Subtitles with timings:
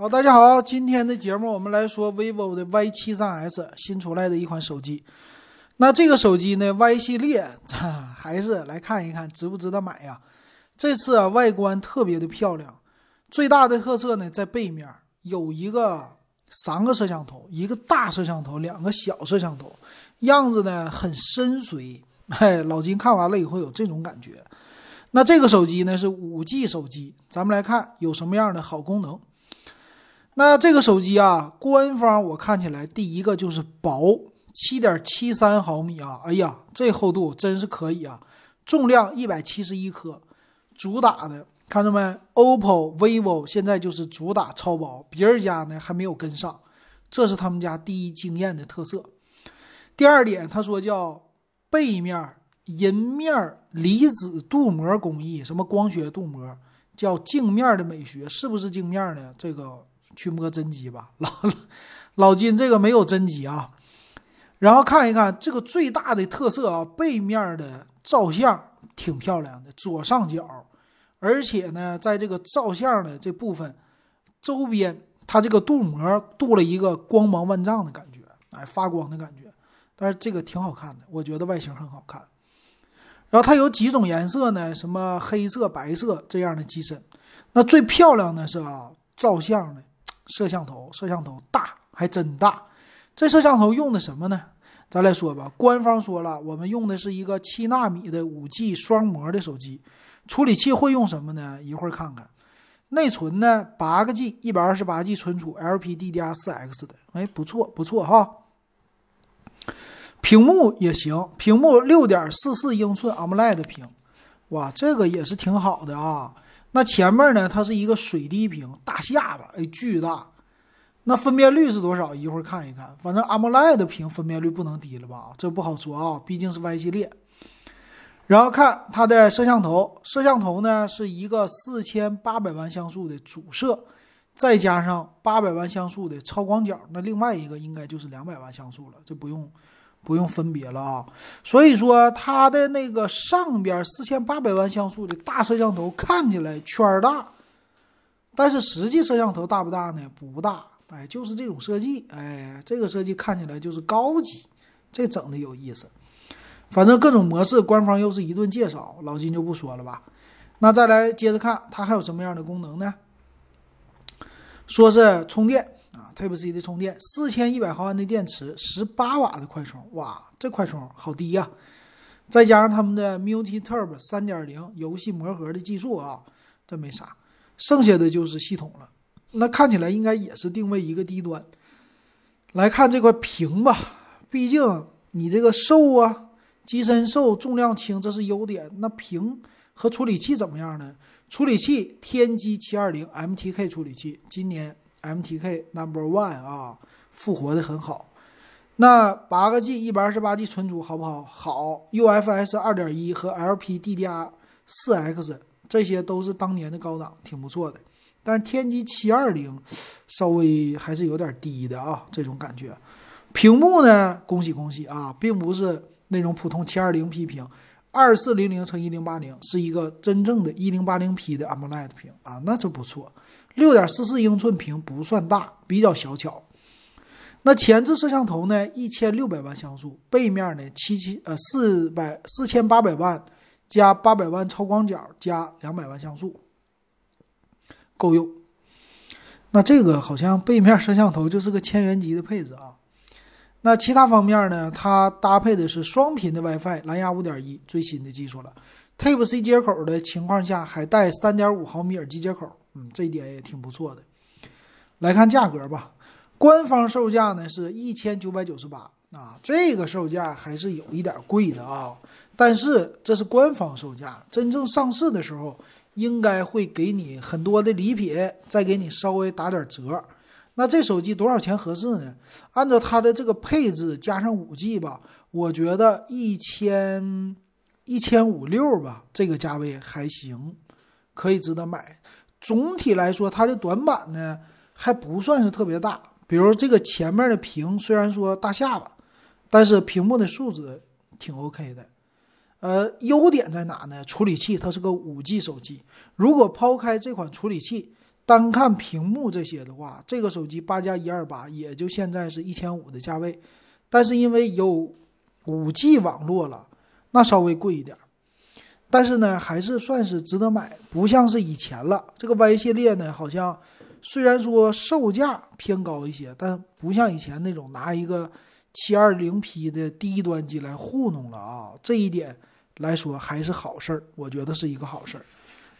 [0.00, 5.04] 好，大家好，今天的节目我们来说 vivo 的 Y 七三 S 新出来的一款手机。
[5.76, 7.46] 那这个手机呢，Y 系列，
[8.16, 10.18] 还是来看一看值不值得买呀？
[10.74, 12.74] 这次啊，外观特别的漂亮，
[13.30, 14.88] 最大的特色呢在背面
[15.20, 16.16] 有一个
[16.50, 19.70] 三个摄像头，一个大摄像头，两个小摄像头，
[20.20, 22.00] 样子呢很深邃。
[22.30, 24.42] 嘿， 老金看完了以后有这种感觉。
[25.10, 29.20] 那这个手机呢是五 G 手机，咱们来看有什么样的好功能。
[30.34, 38.20] 那这个手机啊，官方我看起来第一个就是薄，七点七三毫米啊，哎呀，这厚度真是可以啊！
[38.64, 40.22] 重量一百七十一克，
[40.74, 46.60] 主打的看着没？OPPO、vivo 现在就是主打超薄，别人家呢还没有跟上，
[47.10, 49.04] 这是他们家第一惊艳的特色。
[49.96, 51.20] 第二点，他说叫
[51.68, 56.56] 背面银面离子镀膜工艺，什么光学镀膜，
[56.96, 59.34] 叫镜面的美学，是不是镜面呢？
[59.36, 59.86] 这个。
[60.16, 61.30] 去摸真机吧，老
[62.14, 63.70] 老金这个没有真机啊。
[64.58, 68.62] 然后看一看这个最大的特色啊，背面的照相
[68.94, 70.66] 挺漂亮的，左上角，
[71.18, 73.74] 而且呢，在这个照相的这部分
[74.42, 79.50] 周边，它这个镀膜镀了一个光芒万丈的感觉，哎，发光的感觉。
[79.96, 82.22] 但是这个挺好看的，我觉得外形很好看。
[83.30, 84.74] 然后它有几种颜色呢？
[84.74, 87.02] 什么黑色、白色这样的机身。
[87.52, 89.82] 那最漂亮的是啊，照相的。
[90.30, 92.62] 摄像头，摄像头大还真大。
[93.14, 94.40] 这摄像头用的什么呢？
[94.88, 95.52] 咱来说吧。
[95.56, 99.80] 官方说了，我们用的是一个七纳米的五 G 双模的手机。
[100.26, 101.58] 处理器会用什么呢？
[101.62, 102.28] 一会儿看看。
[102.90, 103.64] 内存呢？
[103.78, 106.94] 八个 G，一百二十八 G 存储，LPDDR4X 的。
[107.12, 108.28] 哎，不错不错哈。
[110.20, 113.88] 屏幕也行，屏幕六点四四英寸 AMOLED 屏，
[114.48, 116.34] 哇，这个也是挺好的啊。
[116.72, 117.48] 那前面呢？
[117.48, 120.26] 它是一个水滴屏，大下巴，哎，巨大。
[121.04, 122.14] 那分辨率是多少？
[122.14, 122.94] 一会儿看一看。
[123.02, 125.32] 反正 AMOLED 屏分辨率不能低了吧？
[125.36, 127.10] 这不好说啊，毕竟是 Y 系列。
[128.26, 133.82] 然后看它的摄像头，摄像头呢是一个四千八百万像素的主摄，
[134.36, 139.50] 再加上八百万像素的超广角，那另外一个应该就是两百万像素了，这不用。
[140.02, 141.06] 不用分别了啊，
[141.44, 147.28] 所以说它的那个上边四千八百万像素的大摄像头看起来圈大，
[148.34, 150.10] 但是实际摄像头大不大呢？
[150.18, 154.46] 不大，哎，就是这种设计，哎，这个设计看起来就是高级，
[154.90, 155.86] 这整的有意思。
[156.70, 160.02] 反正各种模式，官方又是一顿介绍，老金就不说了吧。
[160.60, 162.94] 那再来接着看，它还有什么样的功能呢？
[164.66, 165.66] 说是充电。
[166.14, 171.50] Type C 的充电，四千一百毫安的电池，十八瓦的快充，哇，这快充好低呀！
[172.28, 176.20] 再加上他们的 Multi Turbo 三点零游戏魔盒的技术啊，
[176.66, 177.16] 这没啥，
[177.56, 178.88] 剩下的就是系统了。
[179.32, 181.44] 那看起来应该也是定位一个低端。
[182.52, 183.76] 来看这块屏吧，
[184.30, 186.30] 毕竟你这个瘦啊，
[186.64, 188.70] 机身瘦，重量轻，这是优点。
[188.78, 189.42] 那屏
[189.74, 190.94] 和处理器怎么样呢？
[191.28, 194.76] 处理器天玑七二零 MTK 处理器，今年。
[195.02, 196.78] MTK Number One 啊，
[197.10, 198.06] 复活的很好。
[198.76, 201.22] 那八个 G 一百二十八 G 存储好不好？
[201.22, 201.82] 好。
[201.92, 204.30] UFS 二点一和 LPDDR
[204.66, 207.78] 四 X 这些都是当年的高档，挺不错的。
[208.22, 209.58] 但是天玑七二零
[210.06, 212.76] 稍微还是有点低的啊，这种感觉。
[213.32, 214.20] 屏幕呢？
[214.26, 217.46] 恭喜恭喜啊，并不是那种普通七二零 P 屏，
[217.90, 223.12] 二四零零乘一零八零是一个真正的一零八零 P 的 AMOLED 屏啊，那就不错。
[223.60, 226.42] 六点四四英寸屏不算大，比较小巧。
[227.42, 228.66] 那前置摄像头呢？
[228.74, 233.24] 一千六百万像素，背面呢七七呃四百四千八百万
[233.68, 236.40] 加八百万超广角加两百万像素，
[237.96, 238.28] 够用。
[239.52, 242.76] 那这个好像背面摄像头就是个千元级的配置啊。
[243.62, 244.70] 那其他方面呢？
[244.70, 248.52] 它搭配的是双频的 WiFi，蓝牙五点一最新的技术了。
[248.98, 252.50] Type C 接口的情况下，还带三点五毫米耳机接口。
[252.74, 254.02] 嗯，这一点也挺不错的。
[254.98, 255.92] 来看价格吧，
[256.36, 261.96] 官方售价呢是一千九百九十八啊，这个售价还是有一点贵的啊。
[262.36, 265.58] 但是这是官方售价，真正上市的时候
[265.94, 268.16] 应该会给你很多的礼品，
[268.48, 270.02] 再给你稍微打点折。
[270.54, 272.14] 那这手机多少钱合适呢？
[272.52, 275.00] 按照它的这个配置加上五 G 吧，
[275.30, 277.34] 我觉得一千
[277.84, 280.56] 一千五六吧，这个价位还行，
[281.14, 281.98] 可以值得买。
[282.40, 284.38] 总体来说，它的短板呢
[284.72, 286.00] 还不算是特别大。
[286.26, 288.92] 比如这个前面的屏，虽然说大下巴，
[289.50, 290.80] 但是屏幕的素质
[291.18, 291.86] 挺 OK 的。
[292.60, 294.04] 呃，优点在哪呢？
[294.04, 295.82] 处理器它是个五 G 手机，
[296.14, 297.94] 如果抛开这款处理器，
[298.26, 303.40] 单看屏幕这些的话，这个手机八加一二八也就现在是一千五的价位，
[303.88, 304.94] 但是因为有
[305.46, 306.66] 五 G 网络了，
[307.12, 307.96] 那稍微贵一点。
[308.90, 312.04] 但是呢，还是算是值得买，不像是以前了。
[312.16, 313.56] 这个 Y 系列呢，好像
[314.02, 318.28] 虽然说售价偏高一些，但不像以前那种拿一个
[318.74, 321.70] 七二零 P 的低端机来糊弄了啊。
[321.80, 322.36] 这一点
[322.78, 325.24] 来说还是好事儿，我觉得是一个好事儿。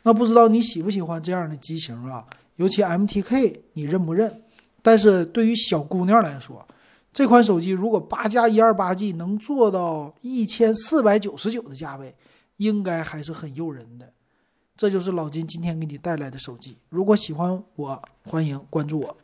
[0.04, 2.24] 那不知道你喜不喜欢这样的机型啊？
[2.56, 4.42] 尤其 MTK 你认不认？
[4.82, 6.64] 但是对于小姑娘来说，
[7.12, 12.14] 这款手机如果八加一二八 G 能做到一千四百九十九的价位。
[12.60, 14.12] 应该还是很诱人的，
[14.76, 16.76] 这就是老金今天给你带来的手机。
[16.90, 19.16] 如果喜欢我，欢迎关注我。